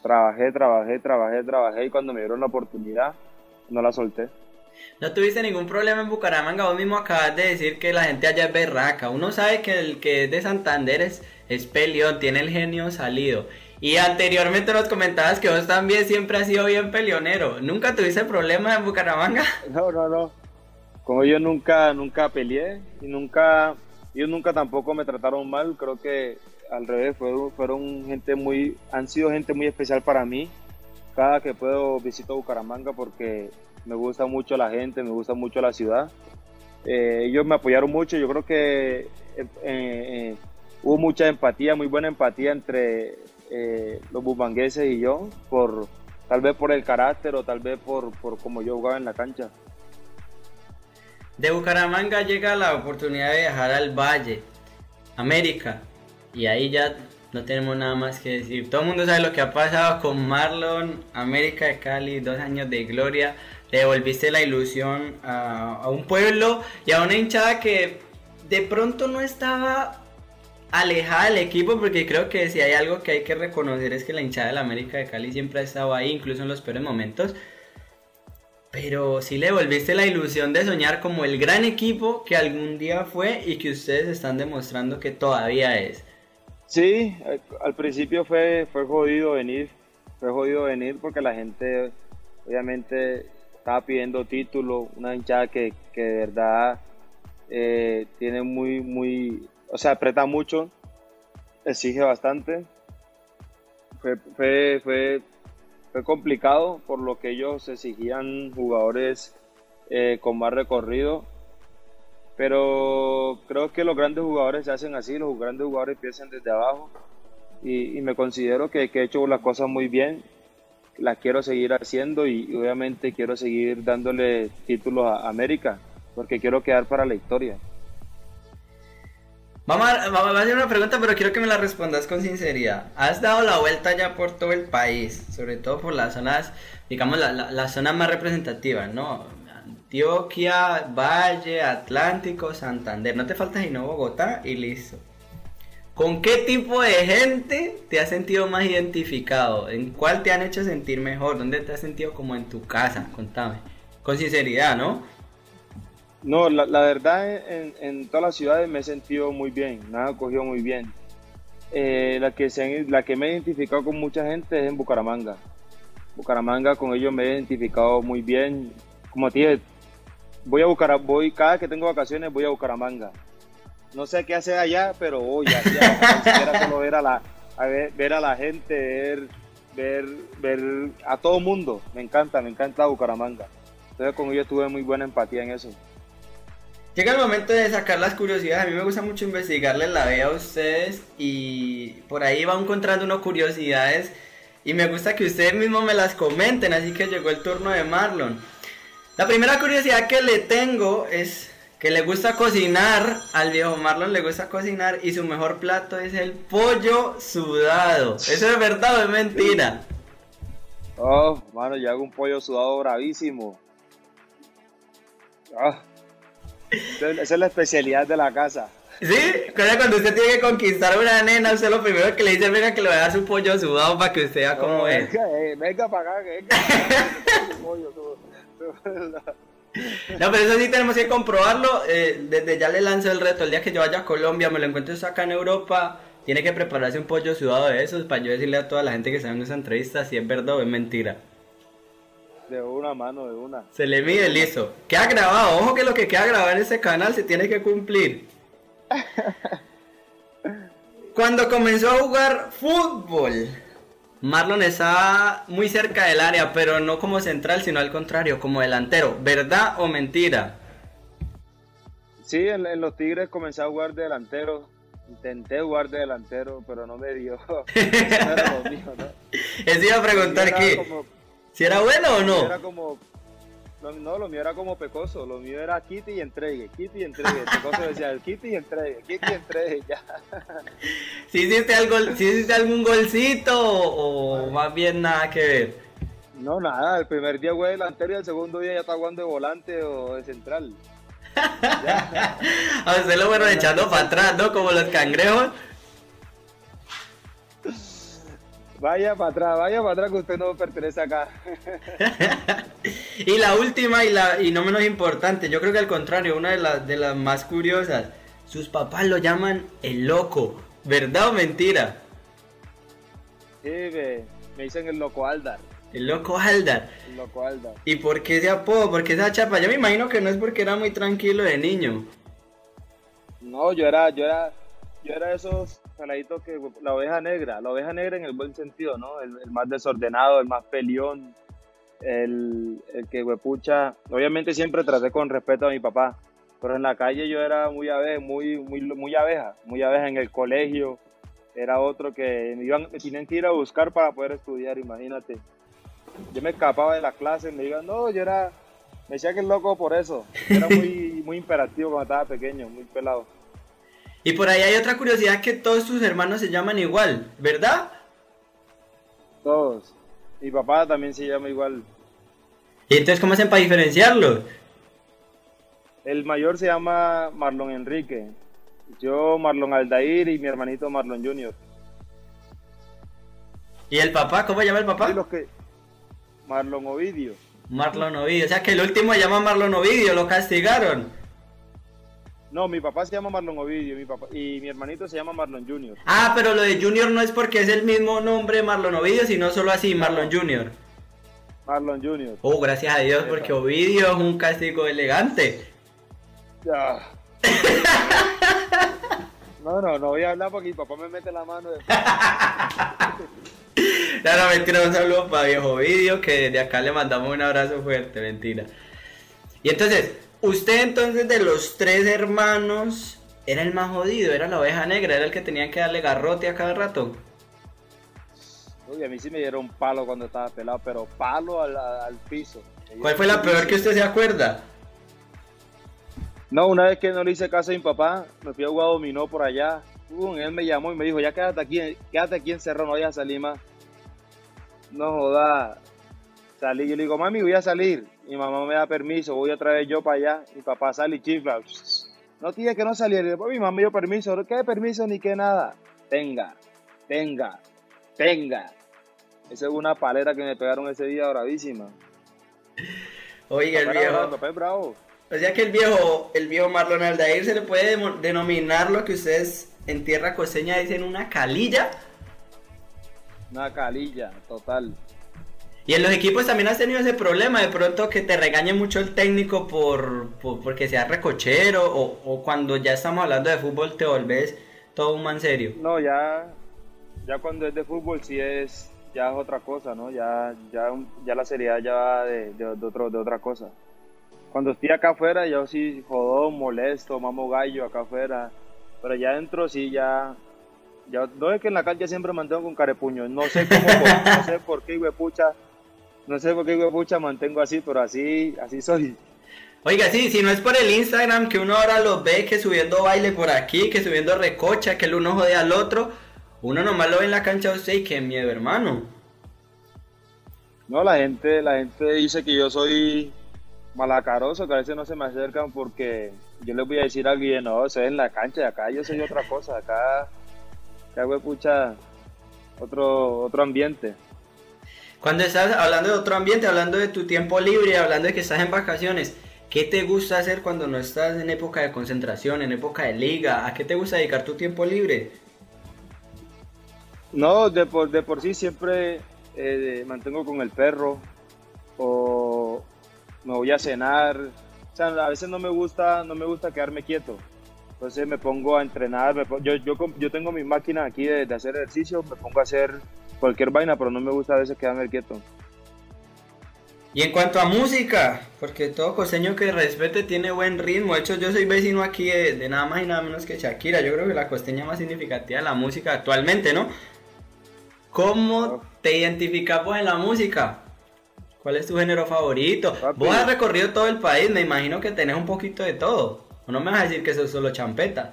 [0.03, 3.15] Trabajé, trabajé, trabajé, trabajé y cuando me dieron la oportunidad,
[3.69, 4.29] no la solté.
[5.01, 8.47] No tuviste ningún problema en Bucaramanga, vos mismo acabas de decir que la gente allá
[8.47, 9.11] es berraca.
[9.11, 13.47] Uno sabe que el que es de Santander es, es peleón, tiene el genio salido.
[13.81, 17.61] Y anteriormente nos comentabas que vos también siempre has sido bien peleonero.
[17.61, 19.43] ¿Nunca tuviste problemas en Bucaramanga?
[19.71, 20.33] No, no, no.
[21.03, 23.75] Como yo nunca, nunca peleé y nunca
[24.15, 26.39] ellos nunca tampoco me trataron mal, creo que
[26.71, 30.49] al revés, fueron, fueron gente muy, han sido gente muy especial para mí.
[31.15, 33.51] Cada que puedo visito Bucaramanga porque
[33.85, 36.11] me gusta mucho la gente, me gusta mucho la ciudad.
[36.85, 39.01] Eh, ellos me apoyaron mucho, yo creo que
[39.37, 40.37] eh, eh,
[40.83, 43.17] hubo mucha empatía, muy buena empatía entre
[44.13, 45.89] los bumangueses y yo, por,
[46.29, 49.13] tal vez por el carácter o tal vez por, por cómo yo jugaba en la
[49.13, 49.51] cancha.
[51.41, 54.43] De Bucaramanga llega la oportunidad de viajar al Valle,
[55.17, 55.81] América,
[56.35, 56.99] y ahí ya
[57.33, 58.69] no tenemos nada más que decir.
[58.69, 62.69] Todo el mundo sabe lo que ha pasado con Marlon, América de Cali, dos años
[62.69, 63.37] de gloria.
[63.71, 68.01] Le devolviste la ilusión a, un pueblo y a una hinchada que
[68.51, 70.03] de pronto no estaba
[70.71, 74.13] alejada del equipo porque creo que si hay algo que hay que reconocer es que
[74.13, 76.83] la hinchada de la América de Cali siempre ha estado ahí, incluso en los peores
[76.83, 77.35] momentos.
[78.71, 83.05] Pero sí le volviste la ilusión de soñar como el gran equipo que algún día
[83.05, 86.05] fue y que ustedes están demostrando que todavía es.
[86.67, 87.17] Sí,
[87.61, 89.71] al principio fue, fue jodido venir,
[90.21, 91.91] fue jodido venir porque la gente
[92.47, 96.81] obviamente estaba pidiendo título, una hinchada que, que de verdad
[97.49, 100.71] eh, tiene muy, muy, o sea, aprieta mucho,
[101.65, 102.65] exige bastante.
[104.01, 105.23] Fue, fue, fue
[105.93, 109.35] fue complicado por lo que ellos exigían jugadores
[109.91, 111.25] eh, con más recorrido.
[112.37, 116.89] Pero creo que los grandes jugadores se hacen así, los grandes jugadores empiezan desde abajo.
[117.63, 120.23] Y, me considero que, he hecho las cosas muy bien,
[120.97, 125.79] las quiero seguir haciendo y, obviamente quiero seguir dándole títulos a América,
[126.15, 127.59] porque quiero quedar para la historia.
[129.71, 132.87] Vamos a, hacer una pregunta, pero quiero que me la respondas con sinceridad.
[132.97, 136.53] Has dado la vuelta ya por todo el país, sobre todo por las zonas,
[136.89, 139.27] digamos, las la, zonas más representativas, ¿no?
[139.65, 143.17] Antioquia, Valle, Atlántico, Santander.
[143.17, 144.99] No te falta sino Bogotá y listo.
[145.95, 149.69] ¿Con qué tipo de gente te has sentido más identificado?
[149.69, 151.39] ¿En cuál te han hecho sentir mejor?
[151.39, 153.07] ¿Dónde te has sentido como en tu casa?
[153.15, 153.59] Contame.
[154.03, 155.05] Con sinceridad, ¿no?
[156.23, 157.41] No, la, verdad
[157.81, 160.93] en, todas las ciudades me he sentido muy bien, me han acogido muy bien.
[161.73, 165.37] Eh, la, que se, la que me he identificado con mucha gente es en Bucaramanga.
[166.17, 168.73] Bucaramanga, con ellos me he identificado muy bien.
[169.11, 169.61] Como te
[170.45, 173.13] voy a Bucaramanga, voy, cada que tengo vacaciones voy a Bucaramanga.
[173.95, 176.63] No sé qué hacer allá, pero voy allá.
[176.65, 177.23] solo ver a la,
[177.97, 179.29] ver, a la gente, ver,
[179.75, 180.05] ver,
[180.39, 181.81] ver a todo mundo.
[181.95, 183.47] Me encanta, me encanta Bucaramanga.
[183.93, 185.71] Entonces con ellos tuve muy buena empatía en eso.
[186.95, 188.65] Llega el momento de sacar las curiosidades.
[188.65, 193.05] A mí me gusta mucho investigarles la vida a ustedes y por ahí va encontrando
[193.05, 194.11] unas curiosidades
[194.65, 196.73] y me gusta que ustedes mismos me las comenten.
[196.73, 198.41] Así que llegó el turno de Marlon.
[199.17, 203.21] La primera curiosidad que le tengo es que le gusta cocinar.
[203.35, 208.17] Al viejo Marlon le gusta cocinar y su mejor plato es el pollo sudado.
[208.17, 209.83] ¿Eso es verdad o es mentira?
[210.97, 213.59] Oh, mano, yo hago un pollo sudado bravísimo.
[215.57, 215.85] Ah.
[216.71, 218.69] Esa es la especialidad de la casa.
[219.01, 219.17] Sí,
[219.55, 222.75] cuando usted tiene que conquistar a una nena, usted lo primero que le dice, venga
[222.75, 225.15] que le voy a dar su pollo sudado para que usted vea cómo es.
[225.15, 226.57] Eh, venga, para acá, venga.
[230.19, 231.83] no, pero eso sí tenemos que comprobarlo.
[231.89, 233.45] Eh, desde ya le lanzo el reto.
[233.45, 236.53] El día que yo vaya a Colombia, me lo encuentro acá en Europa, tiene que
[236.53, 239.31] prepararse un pollo sudado de esos para yo decirle a toda la gente que está
[239.31, 241.17] en esa entrevista si es verdad o es mentira.
[242.51, 243.63] De una mano, de una.
[243.71, 244.75] Se le mide listo.
[244.89, 245.59] Queda grabado.
[245.59, 248.27] Ojo que lo que queda grabado en ese canal se tiene que cumplir.
[251.15, 253.49] Cuando comenzó a jugar fútbol,
[254.21, 259.17] Marlon estaba muy cerca del área, pero no como central, sino al contrario, como delantero.
[259.23, 260.57] ¿Verdad o mentira?
[262.25, 264.69] Sí, en, los Tigres comencé a jugar de delantero.
[265.09, 267.39] Intenté jugar de delantero, pero no me dio.
[267.47, 269.05] no era lo mío, ¿no?
[269.67, 270.85] Eso iba a preguntar que...
[271.61, 272.47] ¿Si era bueno o no?
[272.47, 272.99] Era como,
[273.83, 277.45] no, lo mío era como pecoso, lo mío era quite y entregue, quite y entregue.
[277.53, 280.03] Pecoso decía, quite y entregue, quite y entregue, ya.
[281.31, 285.75] ¿Sí hiciste, algo, ¿Sí hiciste algún golcito o, más bien nada que ver?
[286.39, 289.29] No, nada, el primer día jugué delantero y el segundo día ya está jugando de
[289.29, 290.73] volante o de central.
[291.37, 294.51] a usted lo fueron echando para atrás, ¿no?
[294.51, 295.51] Como los cangrejos.
[298.81, 301.29] Vaya para atrás, vaya para atrás que usted no pertenece acá.
[303.19, 306.53] y la última y, la, y no menos importante, yo creo que al contrario, una
[306.53, 308.07] de, las de las más curiosas,
[308.47, 311.99] sus papás lo llaman el loco, ¿verdad o mentira?
[313.63, 314.25] Sí, me,
[314.57, 315.59] me dicen el loco Aldar.
[315.93, 316.89] El loco Aldar.
[317.07, 317.75] El loco Aldar.
[317.85, 318.91] ¿Y por qué ese apodo?
[318.91, 319.59] ¿Por qué esa chapa?
[319.59, 322.07] Yo me imagino que no es porque era muy tranquilo de niño.
[323.43, 324.51] No, yo era, yo era,
[325.03, 328.55] yo era de esos saladitos que la oveja negra, la oveja negra en el buen
[328.55, 329.21] sentido, ¿no?
[329.21, 331.35] El, más desordenado, el más peleón,
[332.01, 333.95] el, el que huepucha.
[334.11, 336.19] Obviamente siempre traté con respeto a mi papá,
[336.61, 340.19] pero en la calle yo era muy abeja, muy, muy, muy abeja, muy abeja en
[340.19, 340.99] el colegio.
[341.55, 345.39] Era otro que me, iban, me tenían que ir a buscar para poder estudiar, imagínate.
[346.35, 348.53] Yo me escapaba de la clase, me iban, no, yo era,
[349.09, 350.27] me decía que es loco por eso.
[350.49, 353.25] Era muy, muy imperativo cuando estaba pequeño, muy pelado.
[354.23, 357.91] Y por ahí hay otra curiosidad que todos tus hermanos se llaman igual, ¿verdad?
[359.43, 359.95] Todos.
[360.41, 361.83] Mi papá también se llama igual.
[362.89, 364.41] ¿Y entonces cómo hacen para diferenciarlos?
[366.05, 368.29] El mayor se llama Marlon Enrique.
[369.01, 371.55] Yo Marlon Aldair y mi hermanito Marlon Junior.
[373.89, 374.47] ¿Y el papá?
[374.47, 375.09] ¿Cómo se llama el papá?
[375.11, 375.47] los que...
[376.47, 377.35] Marlon Ovidio.
[377.69, 378.47] Marlon Ovidio.
[378.47, 381.20] O sea que el último se llama Marlon Ovidio, lo castigaron.
[382.53, 385.67] No, mi papá se llama Marlon Ovidio mi papá, y mi hermanito se llama Marlon
[385.67, 385.97] Junior.
[386.05, 389.51] Ah, pero lo de Junior no es porque es el mismo nombre Marlon Ovidio, sino
[389.51, 390.71] solo así, Marlon Junior.
[391.67, 392.37] Marlon Junior.
[392.43, 395.65] Oh, gracias a Dios, porque Ovidio es un castigo elegante.
[396.65, 397.09] Ya.
[399.65, 401.69] no, no, no voy a hablar porque mi papá me mete la mano.
[404.25, 407.81] no, no, mentira, un saludo para viejo Ovidio, que desde acá le mandamos un abrazo
[407.81, 408.65] fuerte, mentira.
[409.63, 414.87] Y entonces, Usted entonces de los tres hermanos era el más jodido, era la oveja
[414.87, 417.15] negra, era el que tenían que darle garrote a cada rato.
[418.89, 422.63] Uy, a mí sí me dieron palo cuando estaba pelado, pero palo al, piso.
[423.01, 424.63] ¿Cuál fue la peor que usted se acuerda?
[426.51, 428.89] No, una vez que no le hice caso a mi papá, me fui a jugar
[428.89, 429.83] dominó por allá.
[430.37, 433.21] él me llamó y me dijo, ya quédate aquí, quédate aquí encerrado, no vayas a
[433.21, 433.61] salir más.
[434.91, 435.79] No joda.
[436.61, 439.73] Salí, yo le digo, mami, voy a salir mi mamá me da permiso, voy otra
[439.73, 441.61] vez yo para allá, mi papá sale y chifla.
[442.41, 445.75] No tiene que no salir, mi mamá me dio permiso, ¿qué permiso ni qué nada?
[446.09, 446.55] Tenga,
[447.09, 447.59] tenga,
[448.17, 448.67] tenga.
[449.51, 451.89] Esa es una palera que me pegaron ese día bravísima.
[453.49, 454.39] Oiga, el viejo.
[454.55, 454.95] bravo.
[455.29, 459.15] O sea que el viejo, el viejo Marlon Aldair se le puede denominar lo que
[459.15, 461.91] ustedes en tierra costeña dicen una calilla.
[463.51, 464.95] Una calilla, total.
[465.91, 469.01] Y en los equipos también has tenido ese problema, de pronto que te regañe mucho
[469.01, 474.07] el técnico por, porque sea recochero o, o, cuando ya estamos hablando de fútbol te
[474.07, 474.57] volvés
[474.95, 475.73] todo un man serio.
[475.81, 476.47] No, ya,
[477.27, 480.13] ya cuando es de fútbol sí es, ya es otra cosa, ¿no?
[480.13, 480.93] Ya, ya,
[481.27, 483.71] ya la seriedad ya va de, de, otro, de otra cosa.
[484.53, 488.53] Cuando estoy acá afuera yo sí jodón, molesto, mamo gallo acá afuera,
[489.03, 490.37] pero ya adentro sí ya
[491.11, 493.29] ya, no es que en la calle siempre mantengo con carepuño.
[493.29, 493.81] No sé cómo,
[494.37, 495.53] no sé por qué, pucha,
[496.31, 499.17] no sé por qué, pucha, mantengo así, pero así, así soy.
[499.83, 503.03] Oiga, sí, si no es por el Instagram que uno ahora los ve que subiendo
[503.03, 506.13] baile por aquí, que subiendo recocha, que el uno jode al otro,
[506.63, 509.03] uno nomás lo ve en la cancha de usted y qué miedo, hermano.
[510.87, 513.33] No, la gente, la gente dice que yo soy
[513.97, 517.43] malacaroso, que a veces no se me acercan porque yo les voy a decir algo
[517.43, 520.29] y no, soy en la cancha, de acá yo soy otra cosa, acá,
[521.11, 521.97] acá pucha,
[522.79, 524.15] otro, otro ambiente.
[525.21, 528.61] Cuando estás hablando de otro ambiente, hablando de tu tiempo libre, hablando de que estás
[528.61, 529.37] en vacaciones,
[529.69, 533.67] ¿qué te gusta hacer cuando no estás en época de concentración, en época de liga?
[533.67, 535.33] ¿A qué te gusta dedicar tu tiempo libre?
[537.33, 539.21] No, de por, de por sí siempre
[539.57, 541.19] eh, mantengo con el perro
[541.99, 542.83] o
[543.45, 544.39] me voy a cenar.
[544.39, 547.37] O sea, a veces no me gusta, no me gusta quedarme quieto.
[548.01, 549.47] Entonces me pongo a entrenar.
[549.61, 552.95] yo, yo, yo, tengo mi máquina aquí de, de hacer ejercicio, me pongo a hacer
[553.39, 555.39] cualquier vaina, pero no me gusta a veces quedarme quieto.
[557.13, 561.13] Y en cuanto a música, porque todo costeño que respete tiene buen ritmo.
[561.13, 564.01] De hecho, yo soy vecino aquí de, nada más y nada menos que Shakira.
[564.01, 566.89] Yo creo que la costeña más significativa de la música actualmente, ¿no?
[568.11, 570.79] ¿Cómo te identificas en la música?
[571.63, 572.97] ¿Cuál es tu género favorito?
[573.17, 576.50] Vos has recorrido todo el país, me imagino que tenés un poquito de todo.
[576.71, 578.33] ¿O no me vas a decir que eso es solo champeta?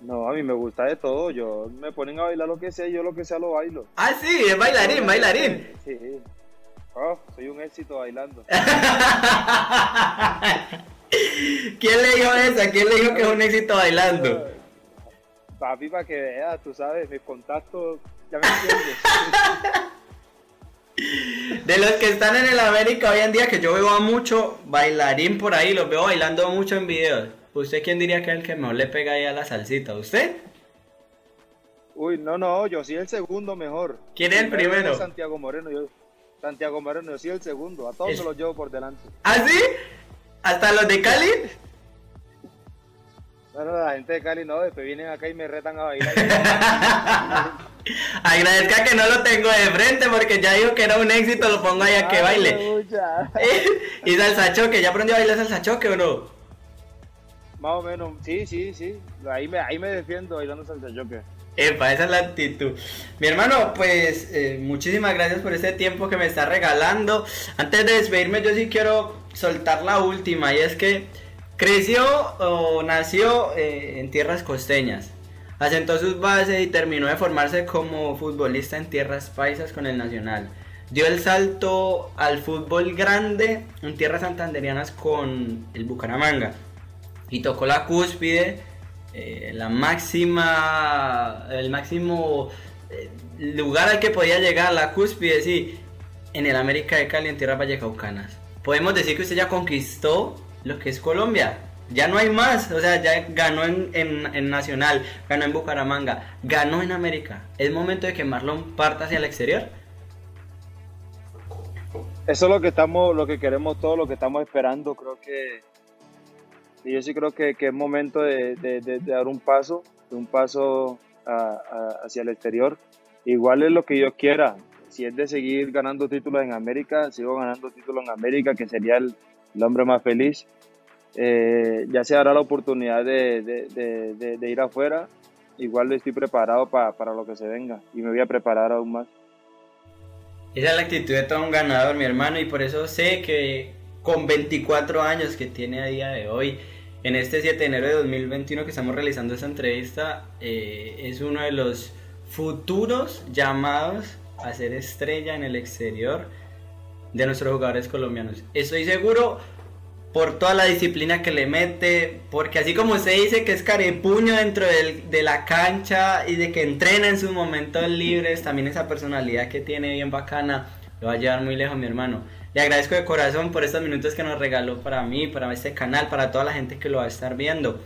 [0.00, 1.30] No, a mí me gusta de todo.
[1.30, 3.86] Yo me ponen a bailar lo que sea, yo lo que sea lo bailo.
[3.94, 5.68] Ah, sí, es bailarín, bailarín.
[5.84, 5.96] Sí.
[6.96, 8.44] Oh, soy un éxito bailando.
[11.78, 12.70] ¿Quién le dijo eso?
[12.72, 14.48] ¿Quién le dijo que es un éxito bailando?
[15.60, 18.00] Papi, para que veas, tú sabes, mis contactos,
[18.32, 18.96] ya me entiendes.
[21.64, 24.58] De los que están en el América hoy en día, que yo veo a mucho
[24.66, 27.28] bailarín por ahí, los veo bailando mucho en videos.
[27.54, 29.94] ¿Usted quién diría que es el que mejor le pega ahí a la salsita?
[29.94, 30.36] ¿Usted?
[31.94, 33.98] Uy, no, no, yo sí el segundo mejor.
[34.16, 34.96] ¿Quién es el primero?
[34.96, 35.88] Santiago Moreno, yo,
[36.40, 37.88] Santiago Moreno, yo sí el segundo.
[37.88, 39.02] A todos los llevo por delante.
[39.22, 39.60] ¿Ah, sí?
[40.42, 41.28] ¿Hasta los de Cali?
[43.52, 46.14] Bueno, la gente de Cali no, después vienen acá y me retan a bailar.
[48.22, 51.62] Agradezca que no lo tengo de frente porque ya dijo que era un éxito, lo
[51.62, 52.86] pongo ahí a que baile.
[54.06, 56.30] y salsa choque, ¿ya aprendió a bailar salsa choque o no?
[57.60, 58.98] Más o menos, sí, sí, sí.
[59.30, 61.20] Ahí me, ahí me defiendo bailando salsa choque.
[61.54, 62.72] Epa, esa es la actitud.
[63.18, 67.26] Mi hermano, pues eh, muchísimas gracias por este tiempo que me está regalando.
[67.58, 71.06] Antes de despedirme, yo sí quiero soltar la última y es que
[71.56, 72.04] creció
[72.38, 75.10] o nació eh, en tierras costeñas.
[75.58, 80.48] Asentó sus bases y terminó de formarse como futbolista en tierras paisas con el Nacional.
[80.90, 86.52] Dio el salto al fútbol grande en tierras santanderianas con el Bucaramanga
[87.30, 88.60] y tocó la cúspide,
[89.14, 92.50] eh, la máxima, el máximo
[92.90, 95.78] eh, lugar al que podía llegar, la cúspide, sí,
[96.34, 98.36] en el América de Cali, en Tierra Vallecaucanas.
[98.62, 101.58] Podemos decir que usted ya conquistó lo que es Colombia.
[101.90, 106.82] Ya no hay más, o sea, ya ganó en, en, Nacional, ganó en Bucaramanga, ganó
[106.82, 107.42] en América.
[107.58, 109.64] ¿Es momento de que Marlon parta hacia el exterior?
[112.26, 114.94] Eso es lo que estamos, lo que queremos todos, lo que estamos esperando.
[114.94, 115.60] Creo que
[116.84, 120.98] y yo sí creo que, que es momento de, de, dar un paso, un paso
[122.04, 122.78] hacia el exterior.
[123.24, 124.56] Igual es lo que yo quiera.
[124.88, 128.96] Si es de seguir ganando títulos en América, sigo ganando títulos en América, que sería
[128.96, 129.14] el,
[129.60, 130.46] hombre más feliz.
[131.14, 135.08] Eh, ya se dará la oportunidad de, de, ir afuera.
[135.58, 139.06] Igual estoy preparado para lo que se venga y me voy a preparar aún más.
[140.54, 143.72] Esa es la actitud de todo un ganador, mi hermano, y por eso sé que
[144.02, 146.58] con 24 años que tiene a día de hoy,
[147.04, 151.42] en este 7 de enero de 2021 que estamos realizando esta entrevista, eh, es uno
[151.42, 151.94] de los
[152.28, 156.26] futuros llamados a ser estrella en el exterior
[157.12, 158.42] de nuestros jugadores colombianos.
[158.54, 159.40] Estoy seguro
[160.12, 164.36] por toda la disciplina que le mete, porque así como usted dice que es carepuño
[164.36, 169.48] dentro de la cancha y de que entrena en sus momentos libres, también esa personalidad
[169.48, 170.66] que tiene bien bacana
[171.00, 172.22] lo va a llevar muy lejos mi hermano.
[172.54, 176.08] Le agradezco de corazón por estos minutos que nos regaló para mí, para este canal,
[176.08, 177.80] para toda la gente que lo va a estar viendo.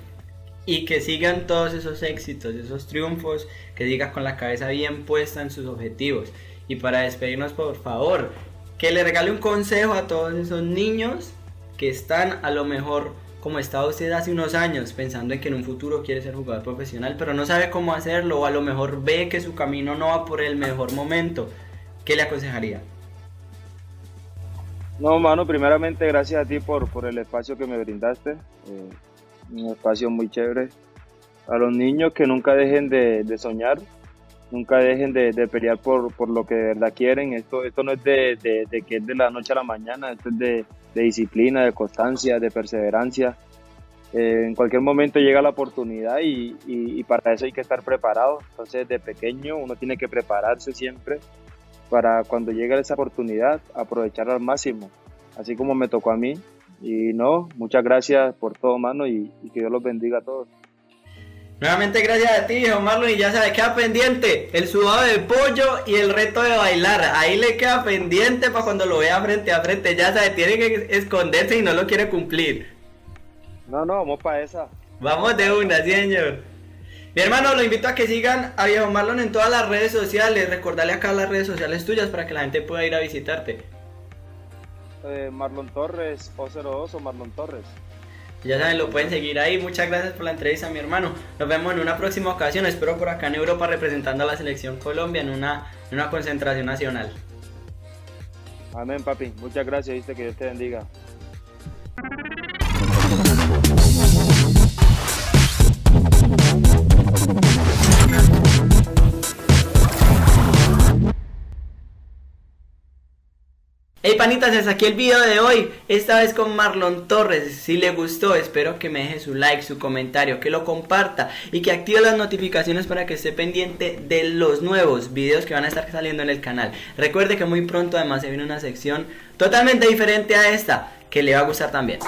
[0.66, 3.46] Y que sigan todos esos éxitos, esos triunfos,
[3.76, 6.32] que siga con la cabeza bien puesta en sus objetivos.
[6.66, 8.32] Y para despedirnos, por favor,
[8.78, 11.32] que le regale un consejo a todos esos niños
[11.76, 15.54] que están a lo mejor como estaba usted hace unos años, pensando en que en
[15.54, 19.04] un futuro quiere ser jugador profesional, pero no sabe cómo hacerlo, o a lo mejor
[19.04, 21.48] ve que su camino no va por el mejor momento.
[22.04, 22.80] ¿Qué le aconsejaría?
[24.98, 28.32] No, mano, primeramente gracias a ti por, por el espacio que me brindaste.
[28.32, 28.90] Eh,
[29.52, 30.70] un espacio muy chévere.
[31.46, 33.78] A los niños que nunca dejen de, de soñar,
[34.50, 37.32] nunca dejen de, de pelear por, por, lo que de verdad quieren.
[37.32, 38.36] Esto, esto no es de,
[38.70, 42.38] de, que es de la noche a la mañana, esto es de, disciplina, de constancia,
[42.38, 43.36] de perseverancia.
[44.12, 47.82] Eh, en cualquier momento llega la oportunidad y, y, y, para eso hay que estar
[47.82, 48.38] preparado.
[48.50, 51.18] Entonces, de pequeño uno tiene que prepararse siempre
[51.88, 54.90] para cuando llegue esa oportunidad aprovechar al máximo,
[55.36, 56.34] así como me tocó a mí.
[56.82, 60.48] Y no, muchas gracias por todo, mano, y, que Dios los bendiga a todos.
[61.58, 65.80] Nuevamente gracias a ti, Juan Marlon, y ya sabe, queda pendiente el sudado de pollo
[65.86, 67.00] y el reto de bailar.
[67.14, 69.96] Ahí le queda pendiente para cuando lo vea frente a frente.
[69.96, 72.76] Ya sabe, tiene que esconderse y no lo quiere cumplir.
[73.68, 74.68] No, no, vamos para esa.
[75.00, 76.40] Vamos de una, señor.
[77.14, 80.50] Mi hermano, lo invito a que sigan a Viejo Marlon en todas las redes sociales.
[80.50, 83.64] Recordarle acá las redes sociales tuyas para que la gente pueda ir a visitarte.
[85.04, 87.64] Eh, Marlon Torres, O02 o Marlon Torres.
[88.46, 89.58] Ya saben, lo pueden seguir ahí.
[89.58, 91.12] Muchas gracias por la entrevista, mi hermano.
[91.38, 92.64] Nos vemos en una próxima ocasión.
[92.64, 96.66] Espero por acá en Europa representando a la selección Colombia en una, en una concentración
[96.66, 97.12] nacional.
[98.72, 99.32] Amén, papi.
[99.40, 99.96] Muchas gracias.
[99.96, 100.86] Viste que Dios te bendiga.
[114.08, 117.56] Hey panitas, hasta aquí el video de hoy, esta vez con Marlon Torres.
[117.56, 121.60] Si le gustó, espero que me deje su like, su comentario, que lo comparta y
[121.60, 125.68] que active las notificaciones para que esté pendiente de los nuevos videos que van a
[125.68, 126.70] estar saliendo en el canal.
[126.96, 131.34] Recuerde que muy pronto además se viene una sección totalmente diferente a esta que le
[131.34, 131.98] va a gustar también.